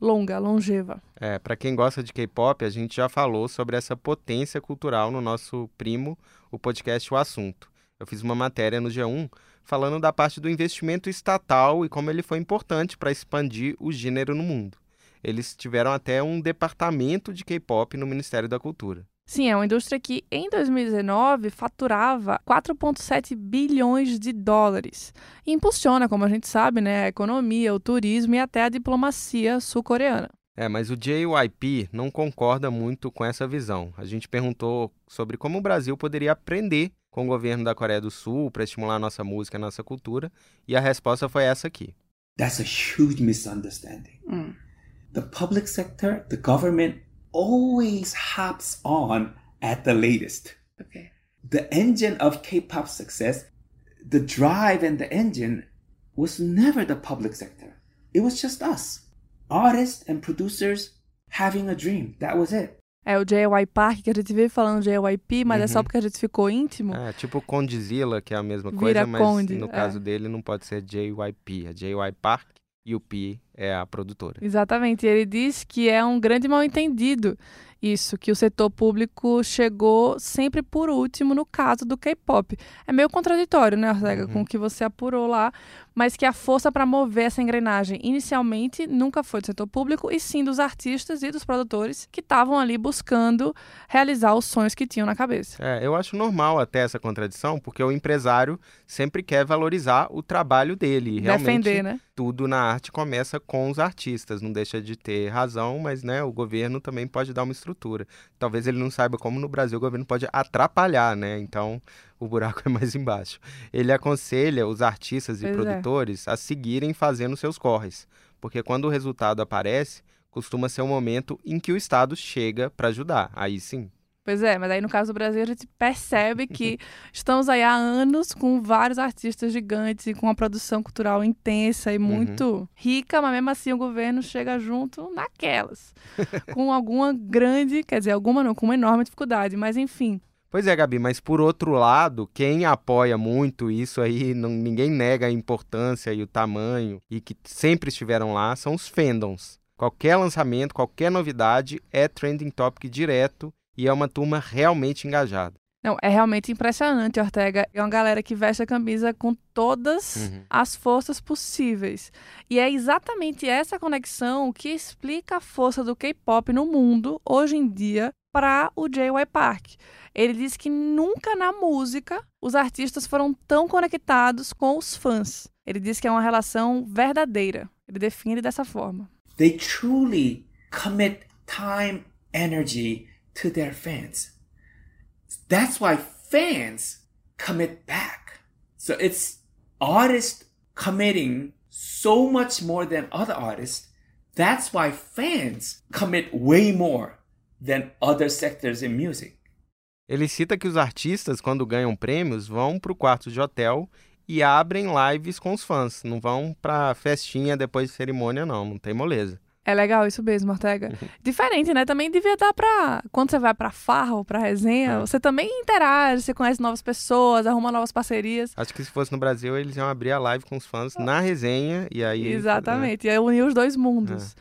longa, 0.00 0.38
longeva. 0.38 1.02
É, 1.16 1.38
para 1.38 1.56
quem 1.56 1.74
gosta 1.74 2.02
de 2.02 2.12
K-pop, 2.12 2.64
a 2.64 2.70
gente 2.70 2.96
já 2.96 3.08
falou 3.08 3.48
sobre 3.48 3.76
essa 3.76 3.96
potência 3.96 4.60
cultural 4.60 5.10
no 5.10 5.20
nosso 5.20 5.68
primo, 5.76 6.18
o 6.50 6.58
podcast 6.58 7.12
O 7.12 7.16
Assunto. 7.16 7.70
Eu 7.98 8.06
fiz 8.06 8.22
uma 8.22 8.34
matéria 8.34 8.80
no 8.80 8.88
G1 8.88 9.30
falando 9.64 9.98
da 9.98 10.12
parte 10.12 10.40
do 10.40 10.48
investimento 10.48 11.10
estatal 11.10 11.84
e 11.84 11.88
como 11.88 12.10
ele 12.10 12.22
foi 12.22 12.38
importante 12.38 12.96
para 12.96 13.10
expandir 13.10 13.74
o 13.80 13.90
gênero 13.90 14.34
no 14.34 14.42
mundo. 14.42 14.78
Eles 15.24 15.56
tiveram 15.56 15.92
até 15.92 16.22
um 16.22 16.40
departamento 16.40 17.32
de 17.32 17.44
K-pop 17.44 17.96
no 17.96 18.06
Ministério 18.06 18.48
da 18.48 18.60
Cultura. 18.60 19.04
Sim, 19.28 19.48
é 19.48 19.56
uma 19.56 19.64
indústria 19.64 19.98
que 19.98 20.24
em 20.30 20.48
2019 20.48 21.50
faturava 21.50 22.40
4,7 22.46 23.34
bilhões 23.34 24.20
de 24.20 24.32
dólares. 24.32 25.12
E 25.44 25.52
impulsiona, 25.52 26.08
como 26.08 26.24
a 26.24 26.28
gente 26.28 26.46
sabe, 26.46 26.80
né, 26.80 27.04
a 27.04 27.08
economia, 27.08 27.74
o 27.74 27.80
turismo 27.80 28.36
e 28.36 28.38
até 28.38 28.62
a 28.62 28.68
diplomacia 28.68 29.58
sul-coreana. 29.58 30.30
É, 30.56 30.68
mas 30.68 30.90
o 30.90 30.96
JYP 30.96 31.88
não 31.92 32.08
concorda 32.08 32.70
muito 32.70 33.10
com 33.10 33.24
essa 33.24 33.48
visão. 33.48 33.92
A 33.96 34.04
gente 34.04 34.28
perguntou 34.28 34.92
sobre 35.08 35.36
como 35.36 35.58
o 35.58 35.60
Brasil 35.62 35.96
poderia 35.96 36.32
aprender 36.32 36.92
com 37.10 37.24
o 37.24 37.28
governo 37.28 37.64
da 37.64 37.74
Coreia 37.74 38.00
do 38.00 38.10
Sul 38.10 38.50
para 38.50 38.62
estimular 38.62 38.98
nossa 38.98 39.24
música 39.24 39.56
e 39.56 39.60
nossa 39.60 39.82
cultura, 39.82 40.30
e 40.68 40.76
a 40.76 40.80
resposta 40.80 41.28
foi 41.28 41.44
essa 41.44 41.66
aqui. 41.66 41.94
That's 42.38 42.60
a 42.60 42.62
huge 42.62 43.22
misunderstanding. 43.22 44.20
The 45.12 45.22
public 45.22 45.66
sector, 45.68 46.24
the 46.28 46.36
government 46.36 47.05
always 47.36 48.14
hops 48.14 48.80
on 48.82 49.34
at 49.60 49.84
the 49.84 49.94
latest. 49.94 50.54
Okay. 50.80 51.12
The 51.48 51.72
engine 51.72 52.16
of 52.18 52.42
K-pop 52.42 52.88
success, 52.88 53.44
the 54.04 54.20
drive 54.20 54.82
and 54.82 54.98
the 54.98 55.12
engine 55.12 55.64
was 56.16 56.40
never 56.40 56.84
the 56.84 56.96
public 56.96 57.34
sector. 57.34 57.76
It 58.14 58.20
was 58.20 58.40
just 58.40 58.62
us. 58.62 59.00
Artists 59.50 60.02
and 60.08 60.22
producers 60.22 60.92
having 61.28 61.68
a 61.68 61.74
dream. 61.74 62.16
That 62.20 62.38
was 62.38 62.52
it. 62.52 62.80
É 63.04 63.16
o 63.18 63.24
JY 63.24 63.66
Park, 63.72 64.02
que 64.02 64.10
a 64.10 64.12
gente 64.12 64.32
vive 64.32 64.48
falando 64.48 64.82
JYP, 64.82 65.44
mas 65.44 65.62
é 65.62 65.68
só 65.68 65.80
porque 65.80 65.96
a 65.96 66.00
gente 66.00 66.18
ficou 66.18 66.50
íntimo. 66.50 66.92
É, 66.92 67.12
tipo 67.12 67.40
Condzilla, 67.40 68.20
que 68.20 68.34
é 68.34 68.36
a 68.36 68.42
mesma 68.42 68.72
Vira 68.72 68.80
coisa, 68.80 69.06
mas 69.06 69.20
Conde, 69.22 69.54
no 69.54 69.66
é. 69.66 69.68
caso 69.68 70.00
dele 70.00 70.26
não 70.26 70.42
pode 70.42 70.66
ser 70.66 70.82
JYP, 70.82 71.68
é 71.68 71.72
JY 71.72 72.12
Park 72.20 72.48
e 72.84 72.96
o 72.96 73.00
P 73.00 73.38
é 73.56 73.74
a 73.74 73.86
produtora. 73.86 74.36
Exatamente. 74.40 75.06
Ele 75.06 75.24
diz 75.24 75.64
que 75.64 75.88
é 75.88 76.04
um 76.04 76.20
grande 76.20 76.46
mal-entendido 76.48 77.36
isso, 77.80 78.16
que 78.16 78.32
o 78.32 78.34
setor 78.36 78.70
público 78.70 79.44
chegou 79.44 80.18
sempre 80.18 80.62
por 80.62 80.88
último 80.88 81.34
no 81.34 81.44
caso 81.44 81.84
do 81.84 81.96
K-pop. 81.96 82.56
É 82.86 82.92
meio 82.92 83.08
contraditório, 83.08 83.76
né, 83.76 83.90
Ortega, 83.92 84.22
Uhum. 84.26 84.32
com 84.32 84.40
o 84.42 84.44
que 84.46 84.56
você 84.56 84.82
apurou 84.82 85.26
lá, 85.26 85.52
mas 85.94 86.16
que 86.16 86.24
a 86.24 86.32
força 86.32 86.72
para 86.72 86.86
mover 86.86 87.26
essa 87.26 87.42
engrenagem 87.42 88.00
inicialmente 88.02 88.86
nunca 88.86 89.22
foi 89.22 89.40
do 89.42 89.46
setor 89.46 89.66
público, 89.66 90.10
e 90.10 90.18
sim 90.18 90.42
dos 90.42 90.58
artistas 90.58 91.22
e 91.22 91.30
dos 91.30 91.44
produtores 91.44 92.08
que 92.10 92.20
estavam 92.20 92.58
ali 92.58 92.78
buscando 92.78 93.54
realizar 93.88 94.34
os 94.34 94.46
sonhos 94.46 94.74
que 94.74 94.86
tinham 94.86 95.06
na 95.06 95.14
cabeça. 95.14 95.62
É, 95.62 95.86
eu 95.86 95.94
acho 95.94 96.16
normal 96.16 96.58
até 96.58 96.80
essa 96.80 96.98
contradição, 96.98 97.60
porque 97.60 97.82
o 97.82 97.92
empresário 97.92 98.58
sempre 98.86 99.22
quer 99.22 99.44
valorizar 99.44 100.08
o 100.10 100.22
trabalho 100.22 100.76
dele. 100.76 101.20
Realmente, 101.20 101.62
Defender, 101.64 101.82
né? 101.84 102.00
tudo 102.14 102.48
na 102.48 102.58
arte 102.62 102.90
começa 102.90 103.38
com 103.46 103.70
os 103.70 103.78
artistas. 103.78 104.42
Não 104.42 104.52
deixa 104.52 104.80
de 104.80 104.96
ter 104.96 105.28
razão, 105.28 105.78
mas 105.78 106.02
né, 106.02 106.22
o 106.22 106.32
governo 106.32 106.80
também 106.80 107.06
pode 107.06 107.32
dar 107.32 107.44
uma 107.44 107.52
estrutura. 107.52 108.06
Talvez 108.38 108.66
ele 108.66 108.78
não 108.78 108.90
saiba 108.90 109.16
como 109.16 109.40
no 109.40 109.48
Brasil 109.48 109.78
o 109.78 109.80
governo 109.80 110.04
pode 110.04 110.26
atrapalhar, 110.32 111.16
né? 111.16 111.38
Então 111.38 111.80
o 112.18 112.26
buraco 112.26 112.62
é 112.66 112.68
mais 112.68 112.94
embaixo. 112.94 113.38
Ele 113.72 113.92
aconselha 113.92 114.66
os 114.66 114.82
artistas 114.82 115.42
e 115.42 115.46
Pois 115.46 115.54
é. 115.54 115.62
produtores 115.62 116.28
a 116.28 116.36
seguirem 116.36 116.92
fazendo 116.92 117.36
seus 117.36 117.58
corres, 117.58 118.06
porque 118.40 118.62
quando 118.62 118.86
o 118.86 118.90
resultado 118.90 119.40
aparece, 119.40 120.02
costuma 120.30 120.68
ser 120.68 120.82
o 120.82 120.86
momento 120.86 121.40
em 121.44 121.58
que 121.58 121.72
o 121.72 121.76
Estado 121.76 122.14
chega 122.14 122.70
para 122.70 122.88
ajudar. 122.88 123.30
Aí 123.32 123.58
sim. 123.58 123.90
Pois 124.26 124.42
é, 124.42 124.58
mas 124.58 124.72
aí 124.72 124.80
no 124.80 124.88
caso 124.88 125.12
do 125.12 125.14
Brasil 125.14 125.40
a 125.40 125.46
gente 125.46 125.68
percebe 125.78 126.48
que 126.48 126.78
estamos 127.12 127.48
aí 127.48 127.62
há 127.62 127.72
anos 127.72 128.32
com 128.34 128.60
vários 128.60 128.98
artistas 128.98 129.52
gigantes 129.52 130.04
e 130.08 130.14
com 130.14 130.26
uma 130.26 130.34
produção 130.34 130.82
cultural 130.82 131.22
intensa 131.22 131.92
e 131.92 131.98
muito 131.98 132.68
rica, 132.74 133.22
mas 133.22 133.30
mesmo 133.30 133.50
assim 133.50 133.72
o 133.72 133.78
governo 133.78 134.20
chega 134.24 134.58
junto 134.58 135.12
naquelas. 135.14 135.94
com 136.52 136.72
alguma 136.72 137.12
grande, 137.12 137.84
quer 137.84 138.00
dizer, 138.00 138.10
alguma 138.10 138.42
não, 138.42 138.52
com 138.52 138.66
uma 138.66 138.74
enorme 138.74 139.04
dificuldade, 139.04 139.56
mas 139.56 139.76
enfim. 139.76 140.20
Pois 140.50 140.66
é, 140.66 140.74
Gabi, 140.74 140.98
mas 140.98 141.20
por 141.20 141.40
outro 141.40 141.70
lado, 141.70 142.28
quem 142.34 142.64
apoia 142.64 143.16
muito 143.16 143.70
isso 143.70 144.00
aí, 144.00 144.34
não- 144.34 144.50
ninguém 144.50 144.90
nega 144.90 145.26
a 145.26 145.30
importância 145.30 146.12
e 146.12 146.20
o 146.20 146.26
tamanho, 146.26 147.00
e 147.08 147.20
que 147.20 147.36
sempre 147.44 147.90
estiveram 147.90 148.34
lá, 148.34 148.56
são 148.56 148.74
os 148.74 148.88
fandoms. 148.88 149.60
Qualquer 149.76 150.16
lançamento, 150.16 150.74
qualquer 150.74 151.12
novidade 151.12 151.80
é 151.92 152.08
trending 152.08 152.50
topic 152.50 152.90
direto 152.90 153.52
e 153.76 153.86
é 153.86 153.92
uma 153.92 154.08
turma 154.08 154.38
realmente 154.38 155.06
engajada. 155.06 155.54
Não, 155.84 155.96
é 156.02 156.08
realmente 156.08 156.50
impressionante, 156.50 157.20
Ortega. 157.20 157.68
É 157.72 157.80
uma 157.80 157.88
galera 157.88 158.20
que 158.20 158.34
veste 158.34 158.60
a 158.62 158.66
camisa 158.66 159.14
com 159.14 159.36
todas 159.54 160.16
Uhum. 160.16 160.42
as 160.50 160.74
forças 160.74 161.20
possíveis. 161.20 162.10
E 162.50 162.58
é 162.58 162.68
exatamente 162.68 163.48
essa 163.48 163.78
conexão 163.78 164.52
que 164.52 164.70
explica 164.70 165.36
a 165.36 165.40
força 165.40 165.84
do 165.84 165.94
K-pop 165.94 166.52
no 166.52 166.66
mundo 166.66 167.20
hoje 167.24 167.56
em 167.56 167.68
dia 167.68 168.10
para 168.32 168.72
o 168.74 168.88
J.Y. 168.88 169.24
Park. 169.26 169.74
Ele 170.12 170.32
diz 170.32 170.56
que 170.56 170.68
nunca 170.68 171.36
na 171.36 171.52
música 171.52 172.20
os 172.42 172.56
artistas 172.56 173.06
foram 173.06 173.32
tão 173.46 173.68
conectados 173.68 174.52
com 174.52 174.76
os 174.76 174.96
fãs. 174.96 175.46
Ele 175.64 175.78
diz 175.78 176.00
que 176.00 176.08
é 176.08 176.10
uma 176.10 176.20
relação 176.20 176.84
verdadeira. 176.84 177.68
Ele 177.86 177.98
define 178.00 178.42
dessa 178.42 178.64
forma. 178.64 179.08
They 179.36 179.52
truly 179.56 180.44
commit 180.82 181.20
time, 181.46 182.04
energy 182.34 183.06
to 183.42 183.50
their 183.50 183.72
fans. 183.72 184.32
That's 185.48 185.80
why 185.80 185.96
fans 185.96 187.00
commit 187.38 187.86
back. 187.86 188.40
So 188.76 188.94
it's 188.94 189.38
artists 189.80 190.44
committing 190.74 191.52
so 191.68 192.30
much 192.30 192.62
more 192.62 192.86
than 192.86 193.08
other 193.12 193.34
artists. 193.34 193.88
That's 194.34 194.72
why 194.72 194.90
fans 194.90 195.82
commit 195.92 196.32
way 196.32 196.72
more 196.72 197.18
than 197.60 197.90
other 198.00 198.28
sectors 198.28 198.82
in 198.82 198.96
music. 198.96 199.36
Ele 200.08 200.28
cita 200.28 200.56
que 200.56 200.68
os 200.68 200.76
artistas, 200.76 201.40
quando 201.40 201.66
ganham 201.66 201.96
prêmios, 201.96 202.46
vão 202.46 202.78
para 202.78 202.92
o 202.92 202.94
quarto 202.94 203.30
de 203.30 203.40
hotel 203.40 203.90
e 204.28 204.42
abrem 204.42 204.86
lives 204.86 205.38
com 205.38 205.52
os 205.52 205.64
fãs. 205.64 206.04
Não 206.04 206.20
vão 206.20 206.54
para 206.62 206.94
festinha 206.94 207.56
depois 207.56 207.88
de 207.88 207.96
cerimônia, 207.96 208.46
não. 208.46 208.64
Não 208.64 208.78
tem 208.78 208.94
moleza. 208.94 209.40
É 209.66 209.74
legal 209.74 210.06
isso 210.06 210.22
mesmo, 210.22 210.52
Ortega. 210.52 210.92
Diferente, 211.22 211.74
né? 211.74 211.84
Também 211.84 212.08
devia 212.08 212.36
dar 212.36 212.54
pra. 212.54 213.02
Quando 213.10 213.30
você 213.32 213.38
vai 213.38 213.52
pra 213.52 213.70
farra 213.72 214.14
ou 214.14 214.24
pra 214.24 214.38
resenha, 214.38 214.92
É. 214.92 214.98
você 215.00 215.18
também 215.18 215.48
interage, 215.60 216.22
você 216.22 216.32
conhece 216.32 216.62
novas 216.62 216.80
pessoas, 216.80 217.46
arruma 217.48 217.72
novas 217.72 217.90
parcerias. 217.90 218.52
Acho 218.56 218.72
que 218.72 218.84
se 218.84 218.90
fosse 218.90 219.10
no 219.10 219.18
Brasil, 219.18 219.58
eles 219.58 219.76
iam 219.76 219.88
abrir 219.88 220.12
a 220.12 220.18
live 220.20 220.44
com 220.44 220.56
os 220.56 220.64
fãs 220.64 220.94
na 220.96 221.18
resenha 221.18 221.88
e 221.90 222.04
aí... 222.04 222.28
Exatamente. 222.32 223.08
E 223.08 223.10
aí 223.10 223.18
unir 223.18 223.42
os 223.42 223.52
dois 223.54 223.76
mundos. 223.76 224.36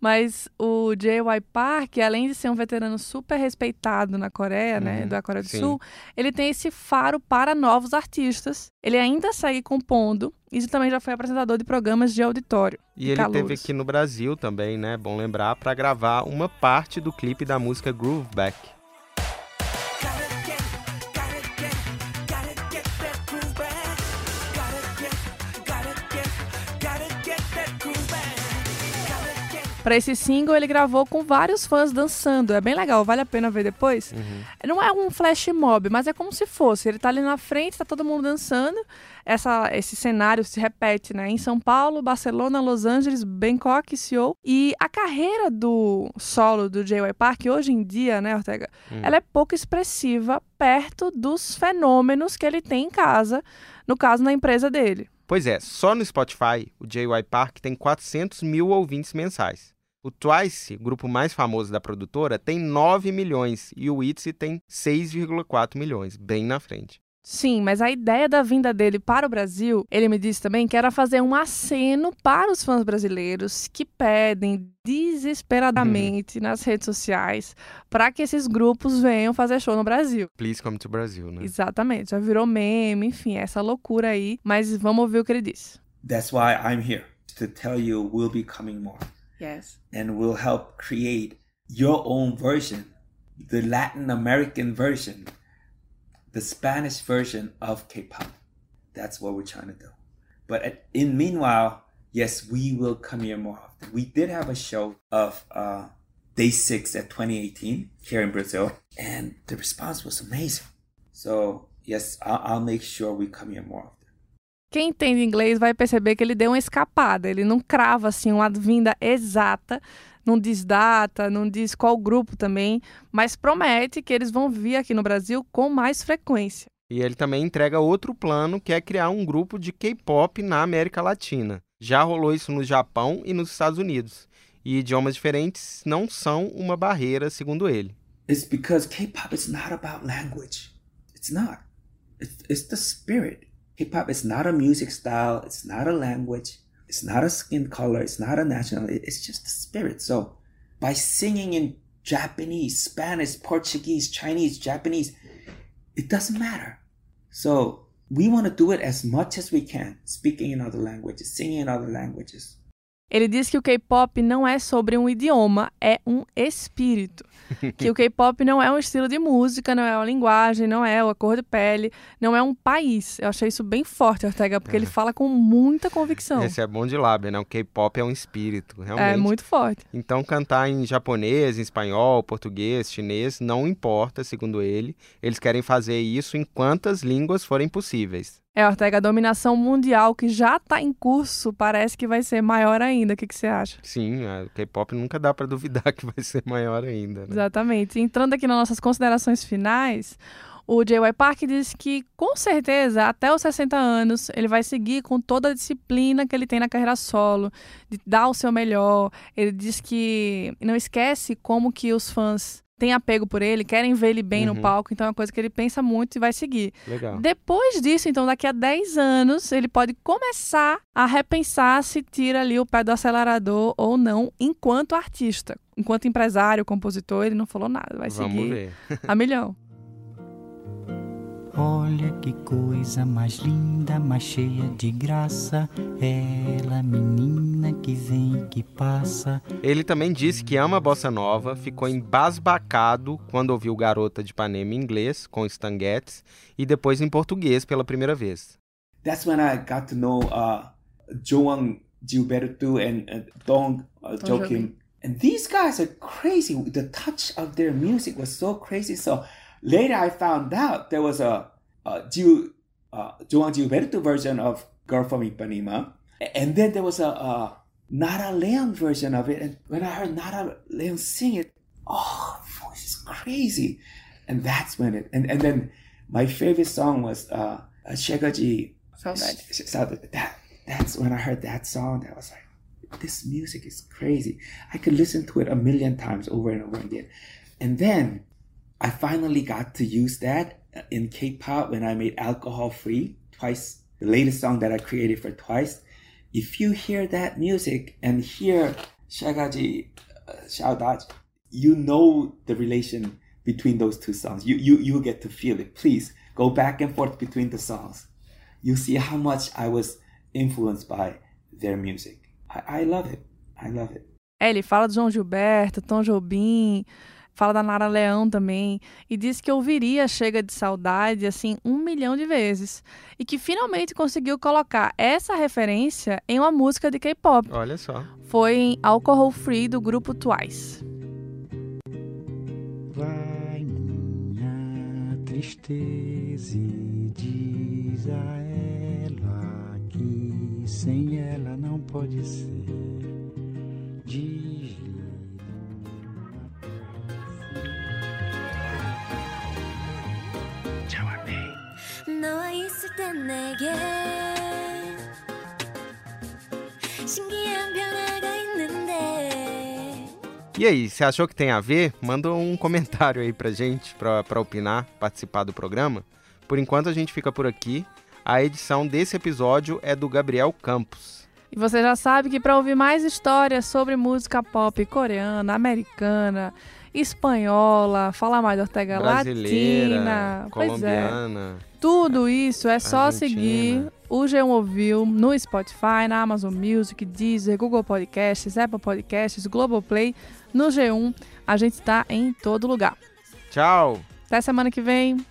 Mas 0.00 0.48
o 0.58 0.94
J.Y. 0.94 1.40
Park, 1.52 1.98
além 1.98 2.28
de 2.28 2.34
ser 2.34 2.50
um 2.50 2.54
veterano 2.54 2.98
super 2.98 3.36
respeitado 3.36 4.16
na 4.16 4.30
Coreia, 4.30 4.78
né, 4.80 5.02
Uhum, 5.02 5.08
da 5.08 5.20
Coreia 5.22 5.42
do 5.42 5.48
sim. 5.48 5.58
Sul, 5.58 5.80
ele 6.16 6.30
tem 6.30 6.50
esse 6.50 6.70
faro 6.70 7.18
para 7.18 7.54
novos 7.54 7.92
artistas. 7.92 8.66
Ele 8.82 8.96
ainda 8.96 9.32
segue 9.32 9.60
compondo 9.60 10.32
e 10.52 10.66
também 10.66 10.90
já 10.90 11.00
foi 11.00 11.12
apresentador 11.14 11.58
de 11.58 11.64
programas 11.64 12.14
de 12.14 12.22
auditório. 12.22 12.78
E 12.96 13.08
ele 13.10 13.16
Calouros. 13.16 13.42
teve 13.42 13.54
aqui 13.54 13.72
no 13.72 13.84
Brasil 13.84 14.36
também, 14.36 14.78
né? 14.78 14.96
Bom 14.96 15.16
lembrar, 15.16 15.56
para 15.56 15.74
gravar 15.74 16.22
uma 16.22 16.48
parte 16.48 17.00
do 17.00 17.12
clipe 17.12 17.44
da 17.44 17.58
música 17.58 17.90
Groove 17.92 18.28
Para 29.88 29.96
esse 29.96 30.14
single, 30.14 30.54
ele 30.54 30.66
gravou 30.66 31.06
com 31.06 31.24
vários 31.24 31.66
fãs 31.66 31.92
dançando. 31.92 32.52
É 32.52 32.60
bem 32.60 32.74
legal, 32.74 33.02
vale 33.06 33.22
a 33.22 33.24
pena 33.24 33.50
ver 33.50 33.64
depois. 33.64 34.12
Uhum. 34.12 34.42
Não 34.66 34.82
é 34.82 34.92
um 34.92 35.10
flash 35.10 35.48
mob, 35.48 35.88
mas 35.88 36.06
é 36.06 36.12
como 36.12 36.30
se 36.30 36.44
fosse. 36.44 36.90
Ele 36.90 36.98
tá 36.98 37.08
ali 37.08 37.22
na 37.22 37.38
frente, 37.38 37.78
tá 37.78 37.86
todo 37.86 38.04
mundo 38.04 38.24
dançando. 38.24 38.78
Essa, 39.24 39.70
esse 39.72 39.96
cenário 39.96 40.44
se 40.44 40.60
repete, 40.60 41.16
né? 41.16 41.30
Em 41.30 41.38
São 41.38 41.58
Paulo, 41.58 42.02
Barcelona, 42.02 42.60
Los 42.60 42.84
Angeles, 42.84 43.24
Bangkok, 43.24 43.96
Seoul. 43.96 44.36
E 44.44 44.74
a 44.78 44.90
carreira 44.90 45.50
do 45.50 46.12
solo 46.18 46.68
do 46.68 46.84
J.Y. 46.84 47.14
Park, 47.14 47.46
hoje 47.46 47.72
em 47.72 47.82
dia, 47.82 48.20
né, 48.20 48.36
Ortega? 48.36 48.68
Hum. 48.92 49.00
Ela 49.02 49.16
é 49.16 49.22
pouco 49.22 49.54
expressiva 49.54 50.42
perto 50.58 51.10
dos 51.10 51.54
fenômenos 51.54 52.36
que 52.36 52.44
ele 52.44 52.60
tem 52.60 52.84
em 52.84 52.90
casa, 52.90 53.42
no 53.86 53.96
caso, 53.96 54.22
na 54.22 54.34
empresa 54.34 54.70
dele. 54.70 55.08
Pois 55.26 55.46
é, 55.46 55.58
só 55.60 55.94
no 55.94 56.04
Spotify, 56.04 56.70
o 56.78 56.86
JY 56.86 57.22
Park 57.30 57.58
tem 57.60 57.74
400 57.74 58.42
mil 58.42 58.68
ouvintes 58.68 59.14
mensais. 59.14 59.77
O 60.00 60.12
Twice, 60.12 60.76
o 60.76 60.78
grupo 60.78 61.08
mais 61.08 61.32
famoso 61.32 61.72
da 61.72 61.80
produtora, 61.80 62.38
tem 62.38 62.56
9 62.56 63.10
milhões 63.10 63.72
e 63.76 63.90
o 63.90 64.00
ITZY 64.00 64.32
tem 64.32 64.62
6,4 64.70 65.76
milhões, 65.76 66.16
bem 66.16 66.44
na 66.44 66.60
frente. 66.60 67.00
Sim, 67.20 67.60
mas 67.60 67.82
a 67.82 67.90
ideia 67.90 68.28
da 68.28 68.42
vinda 68.42 68.72
dele 68.72 69.00
para 69.00 69.26
o 69.26 69.28
Brasil, 69.28 69.84
ele 69.90 70.08
me 70.08 70.16
disse 70.16 70.40
também 70.40 70.68
que 70.68 70.76
era 70.76 70.92
fazer 70.92 71.20
um 71.20 71.34
aceno 71.34 72.12
para 72.22 72.50
os 72.50 72.64
fãs 72.64 72.84
brasileiros 72.84 73.68
que 73.68 73.84
pedem 73.84 74.70
desesperadamente 74.84 76.38
nas 76.40 76.62
redes 76.62 76.86
sociais 76.86 77.56
para 77.90 78.10
que 78.12 78.22
esses 78.22 78.46
grupos 78.46 79.00
venham 79.00 79.34
fazer 79.34 79.60
show 79.60 79.74
no 79.74 79.84
Brasil. 79.84 80.28
Please 80.38 80.62
come 80.62 80.78
to 80.78 80.88
Brasil, 80.88 81.30
né? 81.32 81.42
Exatamente, 81.42 82.12
já 82.12 82.20
virou 82.20 82.46
meme, 82.46 83.08
enfim, 83.08 83.36
essa 83.36 83.60
loucura 83.60 84.10
aí. 84.10 84.38
Mas 84.44 84.74
vamos 84.76 85.02
ouvir 85.02 85.18
o 85.18 85.24
que 85.24 85.32
ele 85.32 85.42
disse. 85.42 85.80
That's 86.06 86.32
why 86.32 86.54
I'm 86.54 86.80
here 86.80 87.04
to 87.36 87.48
tell 87.48 87.78
you 87.78 88.08
we'll 88.14 88.30
be 88.30 88.44
coming 88.44 88.78
more. 88.78 88.98
Yes. 89.38 89.78
and 89.92 90.18
will 90.18 90.34
help 90.34 90.78
create 90.78 91.40
your 91.68 92.02
own 92.04 92.36
version, 92.36 92.92
the 93.38 93.62
Latin 93.62 94.10
American 94.10 94.74
version, 94.74 95.28
the 96.32 96.40
Spanish 96.40 97.00
version 97.00 97.52
of 97.60 97.88
K-pop. 97.88 98.32
That's 98.94 99.20
what 99.20 99.34
we're 99.34 99.42
trying 99.42 99.68
to 99.68 99.74
do. 99.74 99.88
But 100.46 100.86
in 100.94 101.16
meanwhile, 101.16 101.84
yes, 102.12 102.48
we 102.48 102.72
will 102.72 102.94
come 102.94 103.20
here 103.20 103.36
more 103.36 103.58
often. 103.58 103.92
We 103.92 104.06
did 104.06 104.30
have 104.30 104.48
a 104.48 104.54
show 104.54 104.96
of 105.12 105.44
uh, 105.50 105.88
day 106.34 106.50
six 106.50 106.96
at 106.96 107.10
2018 107.10 107.90
here 108.00 108.22
in 108.22 108.30
Brazil, 108.30 108.72
and 108.96 109.34
the 109.46 109.56
response 109.56 110.04
was 110.04 110.20
amazing. 110.20 110.66
So 111.12 111.68
yes, 111.84 112.18
I'll, 112.22 112.40
I'll 112.44 112.60
make 112.60 112.82
sure 112.82 113.12
we 113.12 113.26
come 113.26 113.50
here 113.50 113.62
more 113.62 113.84
often. 113.84 113.97
Quem 114.70 114.90
entende 114.90 115.22
inglês 115.22 115.58
vai 115.58 115.72
perceber 115.72 116.14
que 116.14 116.22
ele 116.22 116.34
deu 116.34 116.50
uma 116.50 116.58
escapada. 116.58 117.28
Ele 117.28 117.42
não 117.42 117.58
crava 117.58 118.08
assim 118.08 118.30
uma 118.30 118.50
vinda 118.50 118.94
exata, 119.00 119.80
não 120.26 120.38
diz 120.38 120.62
data, 120.62 121.30
não 121.30 121.48
diz 121.48 121.74
qual 121.74 121.96
grupo 121.96 122.36
também, 122.36 122.82
mas 123.10 123.34
promete 123.34 124.02
que 124.02 124.12
eles 124.12 124.30
vão 124.30 124.50
vir 124.50 124.76
aqui 124.76 124.92
no 124.92 125.02
Brasil 125.02 125.46
com 125.50 125.70
mais 125.70 126.02
frequência. 126.02 126.66
E 126.90 127.00
ele 127.00 127.14
também 127.14 127.42
entrega 127.42 127.80
outro 127.80 128.14
plano, 128.14 128.60
que 128.60 128.72
é 128.72 128.80
criar 128.80 129.08
um 129.08 129.24
grupo 129.24 129.58
de 129.58 129.72
K-pop 129.72 130.42
na 130.42 130.62
América 130.62 131.00
Latina. 131.00 131.62
Já 131.80 132.02
rolou 132.02 132.34
isso 132.34 132.52
no 132.52 132.62
Japão 132.62 133.22
e 133.24 133.32
nos 133.32 133.50
Estados 133.50 133.78
Unidos. 133.78 134.28
E 134.64 134.78
idiomas 134.78 135.14
diferentes 135.14 135.82
não 135.86 136.08
são 136.08 136.46
uma 136.48 136.76
barreira, 136.76 137.30
segundo 137.30 137.68
ele. 137.68 137.94
It's 138.28 138.44
because 138.44 138.86
K-pop 138.86 139.34
is 139.34 139.48
not 139.48 139.72
about 139.72 140.06
language. 140.06 140.74
It's 141.14 141.30
not. 141.30 141.60
It's, 142.20 142.36
it's 142.50 142.68
the 142.68 142.76
spirit. 142.76 143.47
K-pop 143.78 144.10
is 144.10 144.24
not 144.24 144.44
a 144.44 144.52
music 144.52 144.90
style. 144.90 145.40
It's 145.46 145.64
not 145.64 145.86
a 145.86 145.92
language. 145.92 146.58
It's 146.88 147.04
not 147.04 147.22
a 147.22 147.30
skin 147.30 147.68
color. 147.68 148.00
It's 148.00 148.18
not 148.18 148.38
a 148.38 148.44
national. 148.44 148.88
it- 148.90 149.04
It's 149.04 149.24
just 149.24 149.44
the 149.44 149.50
spirit. 149.50 150.02
So, 150.02 150.34
by 150.80 150.94
singing 150.94 151.52
in 151.54 151.76
Japanese, 152.02 152.82
Spanish, 152.82 153.40
Portuguese, 153.40 154.10
Chinese, 154.10 154.58
Japanese, 154.58 155.12
it 155.94 156.08
doesn't 156.08 156.38
matter. 156.38 156.80
So, 157.30 157.86
we 158.10 158.28
want 158.28 158.46
to 158.46 158.52
do 158.52 158.72
it 158.72 158.80
as 158.80 159.04
much 159.04 159.38
as 159.38 159.52
we 159.52 159.60
can, 159.60 159.98
speaking 160.04 160.50
in 160.50 160.60
other 160.60 160.78
languages, 160.78 161.32
singing 161.32 161.60
in 161.60 161.68
other 161.68 161.88
languages. 161.88 162.56
Ele 163.10 163.26
diz 163.26 163.48
que 163.48 163.56
o 163.56 163.62
K-pop 163.62 164.20
não 164.20 164.46
é 164.46 164.58
sobre 164.58 164.98
um 164.98 165.08
idioma, 165.08 165.72
é 165.80 165.98
um 166.06 166.24
espírito. 166.36 167.24
que 167.78 167.90
o 167.90 167.94
K-pop 167.94 168.44
não 168.44 168.62
é 168.62 168.70
um 168.70 168.78
estilo 168.78 169.08
de 169.08 169.18
música, 169.18 169.74
não 169.74 169.82
é 169.82 169.96
uma 169.96 170.04
linguagem, 170.04 170.66
não 170.66 170.84
é 170.84 171.00
a 171.00 171.14
cor 171.14 171.36
de 171.36 171.42
pele, 171.42 171.90
não 172.20 172.36
é 172.36 172.42
um 172.42 172.54
país. 172.54 173.18
Eu 173.18 173.28
achei 173.28 173.48
isso 173.48 173.64
bem 173.64 173.82
forte, 173.82 174.26
Ortega, 174.26 174.60
porque 174.60 174.76
é. 174.76 174.78
ele 174.78 174.86
fala 174.86 175.14
com 175.14 175.26
muita 175.26 175.88
convicção. 175.88 176.42
Esse 176.42 176.60
é 176.60 176.66
bom 176.66 176.86
de 176.86 176.98
lábia, 176.98 177.30
né? 177.30 177.38
O 177.38 177.46
K-pop 177.46 177.98
é 177.98 178.04
um 178.04 178.10
espírito, 178.10 178.82
realmente. 178.82 179.14
É 179.14 179.16
muito 179.16 179.42
forte. 179.42 179.84
Então 179.94 180.22
cantar 180.22 180.68
em 180.68 180.84
japonês, 180.84 181.58
em 181.58 181.62
espanhol, 181.62 182.22
português, 182.22 182.92
chinês, 182.92 183.40
não 183.40 183.66
importa, 183.66 184.22
segundo 184.22 184.60
ele. 184.60 184.94
Eles 185.22 185.38
querem 185.38 185.62
fazer 185.62 185.98
isso 185.98 186.36
em 186.36 186.44
quantas 186.44 187.02
línguas 187.02 187.42
forem 187.42 187.68
possíveis. 187.70 188.42
É, 188.54 188.66
Ortega, 188.66 188.96
a 188.96 189.00
dominação 189.00 189.56
mundial 189.56 190.14
que 190.14 190.28
já 190.28 190.56
está 190.56 190.82
em 190.82 190.92
curso 190.92 191.52
parece 191.52 191.96
que 191.96 192.08
vai 192.08 192.22
ser 192.22 192.42
maior 192.42 192.82
ainda. 192.82 193.14
O 193.14 193.16
que, 193.16 193.26
que 193.26 193.34
você 193.34 193.46
acha? 193.46 193.78
Sim, 193.82 194.24
o 194.24 194.50
K-pop 194.50 194.94
nunca 194.94 195.18
dá 195.18 195.32
para 195.32 195.46
duvidar 195.46 195.92
que 195.94 196.04
vai 196.04 196.24
ser 196.24 196.42
maior 196.44 196.82
ainda. 196.82 197.20
Né? 197.20 197.26
Exatamente. 197.30 198.00
Entrando 198.00 198.34
aqui 198.34 198.48
nas 198.48 198.56
nossas 198.56 198.80
considerações 198.80 199.44
finais, 199.44 200.18
o 200.66 200.84
J.Y. 200.84 201.12
Park 201.14 201.38
diz 201.46 201.72
que, 201.72 202.04
com 202.14 202.36
certeza, 202.36 203.06
até 203.06 203.32
os 203.32 203.40
60 203.40 203.74
anos, 203.74 204.30
ele 204.34 204.46
vai 204.46 204.62
seguir 204.62 205.00
com 205.02 205.18
toda 205.18 205.48
a 205.48 205.54
disciplina 205.54 206.26
que 206.26 206.36
ele 206.36 206.46
tem 206.46 206.60
na 206.60 206.68
carreira 206.68 206.94
solo, 206.94 207.50
de 207.88 207.98
dar 208.06 208.28
o 208.28 208.34
seu 208.34 208.52
melhor. 208.52 209.10
Ele 209.34 209.50
diz 209.50 209.80
que 209.80 210.54
não 210.60 210.76
esquece 210.76 211.34
como 211.36 211.72
que 211.72 211.94
os 211.94 212.10
fãs 212.10 212.62
têm 212.78 212.92
apego 212.92 213.26
por 213.26 213.42
ele, 213.42 213.64
querem 213.64 213.94
ver 213.94 214.10
ele 214.10 214.22
bem 214.22 214.48
uhum. 214.48 214.54
no 214.54 214.60
palco, 214.60 214.92
então 214.92 215.06
é 215.06 215.08
uma 215.08 215.14
coisa 215.14 215.32
que 215.32 215.40
ele 215.40 215.50
pensa 215.50 215.82
muito 215.82 216.16
e 216.16 216.18
vai 216.18 216.32
seguir. 216.32 216.72
Legal. 216.86 217.18
Depois 217.20 217.80
disso, 217.80 218.08
então, 218.08 218.24
daqui 218.24 218.46
a 218.46 218.52
10 218.52 218.96
anos, 218.96 219.50
ele 219.52 219.68
pode 219.68 219.94
começar 220.02 220.80
a 220.94 221.04
repensar 221.06 221.82
se 221.82 222.02
tira 222.02 222.40
ali 222.40 222.58
o 222.58 222.66
pé 222.66 222.84
do 222.84 222.90
acelerador 222.90 223.74
ou 223.76 223.98
não, 223.98 224.32
enquanto 224.38 224.94
artista. 224.94 225.58
Enquanto 225.76 226.08
empresário, 226.08 226.64
compositor, 226.64 227.26
ele 227.26 227.34
não 227.34 227.46
falou 227.46 227.68
nada, 227.68 227.96
vai 227.96 228.10
Vamos 228.10 228.32
seguir 228.32 228.48
ver. 228.48 228.72
a 229.06 229.14
milhão. 229.14 229.54
Olha 231.60 232.12
que 232.20 232.32
coisa 232.44 233.04
mais 233.04 233.38
linda, 233.38 233.98
mais 233.98 234.22
cheia 234.22 234.68
de 234.76 234.92
graça. 234.92 235.68
Ela, 236.00 236.84
menina 236.84 237.72
que 237.72 237.96
vem 237.96 238.38
e 238.38 238.46
que 238.46 238.62
passa. 238.62 239.42
Ele 239.60 239.82
também 239.82 240.12
disse 240.12 240.44
que 240.44 240.56
ama 240.56 240.76
a 240.76 240.80
bossa 240.80 241.10
nova, 241.10 241.56
ficou 241.56 241.88
embasbacado 241.88 243.18
quando 243.28 243.50
ouviu 243.50 243.74
Garota 243.74 244.22
de 244.22 244.30
Ipanema 244.30 244.72
em 244.72 244.76
inglês, 244.76 245.26
com 245.26 245.44
Stan 245.46 245.76
Getz, 245.76 246.22
e 246.56 246.64
depois 246.64 247.00
em 247.00 247.08
português 247.08 247.64
pela 247.64 247.82
primeira 247.82 248.14
vez. 248.14 248.56
That's 249.02 249.26
when 249.26 249.40
I 249.40 249.56
got 249.56 249.88
to 249.88 249.96
know 249.96 250.20
uh, 250.26 250.68
João 251.24 251.80
Gilberto 252.08 252.78
and 252.78 253.06
uh, 253.12 253.24
Dong 253.44 253.82
uh, 254.04 254.16
Joaquim. 254.24 254.76
And 255.04 255.14
these 255.14 255.48
guys 255.48 255.80
are 255.80 255.90
crazy. 255.98 256.54
The 256.54 256.84
touch 256.84 257.32
of 257.36 257.56
their 257.56 257.72
music 257.72 258.16
was 258.16 258.28
so 258.28 258.54
crazy. 258.54 258.94
So 258.94 259.24
Later, 259.62 259.94
I 259.94 260.10
found 260.10 260.54
out 260.54 260.90
there 260.90 261.02
was 261.02 261.20
a, 261.20 261.48
a 261.84 262.04
Gil, 262.12 262.48
uh, 262.92 263.12
Joan 263.28 263.52
Gilberto 263.52 264.02
version 264.02 264.38
of 264.38 264.66
Girl 264.86 265.04
from 265.04 265.28
Ipanema. 265.28 265.92
And 266.34 266.56
then 266.56 266.72
there 266.72 266.82
was 266.82 267.00
a, 267.00 267.08
a 267.08 267.58
Nara 267.90 268.32
Leon 268.32 268.74
version 268.74 269.14
of 269.14 269.28
it. 269.28 269.42
And 269.42 269.56
when 269.68 269.82
I 269.82 269.90
heard 269.90 270.14
Nara 270.14 270.56
Leon 270.68 270.98
sing 270.98 271.34
it, 271.34 271.54
oh, 271.86 272.40
voice 272.60 272.84
is 272.84 272.96
crazy. 272.96 273.80
And 274.26 274.42
that's 274.42 274.78
when 274.78 274.94
it, 274.94 275.08
and, 275.12 275.30
and 275.30 275.40
then 275.40 275.72
my 276.08 276.26
favorite 276.26 276.66
song 276.66 277.02
was 277.02 277.30
uh, 277.30 277.62
Shegaji. 277.90 278.74
Saudade. 279.02 280.10
That, 280.10 280.38
that's 280.66 280.98
when 280.98 281.12
I 281.12 281.16
heard 281.16 281.42
that 281.42 281.66
song, 281.66 282.06
I 282.10 282.14
was 282.14 282.30
like, 282.30 283.00
this 283.00 283.24
music 283.24 283.66
is 283.66 283.86
crazy. 283.90 284.38
I 284.72 284.78
could 284.78 284.94
listen 284.94 285.26
to 285.26 285.40
it 285.40 285.48
a 285.48 285.54
million 285.54 285.96
times 285.96 286.28
over 286.28 286.50
and 286.50 286.62
over 286.62 286.78
again. 286.78 287.08
And 287.60 287.78
then 287.78 288.24
I 288.80 288.90
finally 288.90 289.42
got 289.42 289.74
to 289.76 289.84
use 289.84 290.18
that 290.20 290.62
in 290.90 291.08
K-pop 291.08 291.70
when 291.70 291.84
I 291.84 291.94
made 291.94 292.14
Alcohol 292.18 292.70
Free 292.70 293.16
twice, 293.32 293.82
the 294.00 294.06
latest 294.06 294.40
song 294.40 294.60
that 294.60 294.72
I 294.72 294.78
created 294.78 295.20
for 295.20 295.30
Twice. 295.30 295.80
If 296.32 296.60
you 296.60 296.72
hear 296.72 297.06
that 297.08 297.38
music 297.38 297.98
and 298.02 298.22
hear 298.22 298.76
Shagaji 299.10 299.88
uh, 300.28 300.98
you 301.50 301.74
know 301.74 302.36
the 302.46 302.54
relation 302.54 303.18
between 303.44 303.78
those 303.78 303.98
two 303.98 304.12
songs. 304.12 304.46
You, 304.46 304.56
you, 304.56 304.76
you 304.76 305.00
get 305.00 305.22
to 305.22 305.28
feel 305.28 305.58
it. 305.58 305.74
Please 305.74 306.12
go 306.34 306.50
back 306.50 306.82
and 306.82 306.94
forth 306.94 307.18
between 307.18 307.48
the 307.48 307.58
songs. 307.58 308.06
You 308.62 308.76
see 308.76 308.96
how 308.96 309.16
much 309.16 309.50
I 309.56 309.68
was 309.68 309.98
influenced 310.34 310.86
by 310.86 311.16
their 311.50 311.76
music. 311.76 312.18
I, 312.50 312.80
I 312.80 312.82
love 312.84 313.06
it. 313.10 313.24
I 313.60 313.70
love 313.70 313.92
it. 313.92 314.04
É, 314.40 314.50
ele 314.50 314.62
fala 314.62 314.86
de 314.86 314.94
João 314.94 315.10
Gilberto, 315.10 315.80
Tom 315.80 316.02
Jobim, 316.02 316.84
fala 317.38 317.52
da 317.52 317.62
Nara 317.62 317.86
Leão 317.86 318.28
também, 318.28 318.80
e 319.08 319.16
diz 319.16 319.40
que 319.40 319.52
ouviria 319.52 320.08
Chega 320.08 320.42
de 320.42 320.52
Saudade 320.52 321.24
assim 321.24 321.56
um 321.64 321.78
milhão 321.78 322.16
de 322.16 322.26
vezes. 322.26 322.82
E 323.16 323.24
que 323.24 323.38
finalmente 323.38 323.94
conseguiu 323.94 324.36
colocar 324.36 324.92
essa 324.98 325.36
referência 325.36 326.20
em 326.28 326.40
uma 326.40 326.50
música 326.50 326.90
de 326.90 326.98
K-pop. 326.98 327.48
Olha 327.52 327.78
só. 327.78 328.04
Foi 328.24 328.56
em 328.56 328.78
Alcohol 328.82 329.30
Free 329.30 329.68
do 329.68 329.80
grupo 329.80 330.12
Twice. 330.12 330.84
Vai 332.90 333.62
minha 333.62 335.16
tristeza 335.24 336.58
e 336.58 337.12
diz 337.14 338.08
a 338.08 338.36
ela 339.06 339.78
que 339.90 340.64
sem 340.66 341.20
ela 341.20 341.56
não 341.56 341.78
pode 341.78 342.26
ser. 342.26 342.64
Diz 344.04 344.57
내게 353.27 353.71
신기한 357.05 357.73
변화가 357.73 358.35
있는데 358.35 360.09
E 360.57 360.65
aí, 360.67 360.89
você 360.89 361.03
achou 361.03 361.27
que 361.27 361.35
tem 361.35 361.51
a 361.51 361.59
ver? 361.59 361.91
Manda 361.99 362.31
um 362.31 362.55
comentário 362.55 363.21
aí 363.21 363.33
pra 363.33 363.51
gente, 363.51 363.93
pra, 363.95 364.23
pra 364.23 364.39
opinar, 364.39 364.85
participar 364.99 365.43
do 365.43 365.51
programa. 365.51 366.03
Por 366.47 366.59
enquanto 366.59 366.87
a 366.87 366.93
gente 366.93 367.11
fica 367.11 367.31
por 367.31 367.47
aqui. 367.47 367.85
A 368.23 368.41
edição 368.41 368.87
desse 368.87 369.15
episódio 369.17 369.79
é 369.81 369.95
do 369.95 370.07
Gabriel 370.07 370.53
Campos. 370.61 371.27
E 371.51 371.59
você 371.59 371.81
já 371.81 371.95
sabe 371.95 372.29
que 372.29 372.39
para 372.39 372.55
ouvir 372.57 372.75
mais 372.75 373.03
histórias 373.03 373.65
sobre 373.65 373.95
música 373.95 374.41
pop 374.41 374.85
coreana, 374.85 375.53
americana, 375.53 376.53
espanhola, 376.93 378.11
falar 378.11 378.41
mais 378.41 378.57
da 378.57 378.63
Ortega 378.63 378.99
Brasileira, 378.99 379.95
Latina, 379.97 380.47
colombiana. 380.49 381.57
Pois 381.59 381.63
é. 381.66 381.66
Tudo 381.80 382.28
isso 382.28 382.68
é 382.68 382.78
só 382.78 383.06
Argentina. 383.06 383.28
seguir 383.28 383.92
o 384.08 384.22
G1 384.22 384.46
Ouviu 384.46 385.06
no 385.06 385.38
Spotify, 385.38 386.08
na 386.08 386.22
Amazon 386.22 386.52
Music, 386.52 387.04
Deezer, 387.04 387.56
Google 387.56 387.84
Podcasts, 387.84 388.58
Apple 388.58 388.78
Podcasts, 388.78 389.46
Globoplay. 389.46 390.14
No 390.52 390.68
G1, 390.68 391.14
a 391.46 391.56
gente 391.56 391.74
está 391.74 392.04
em 392.08 392.32
todo 392.32 392.66
lugar. 392.66 392.96
Tchau. 393.50 394.00
Até 394.26 394.40
semana 394.40 394.70
que 394.70 394.80
vem. 394.80 395.24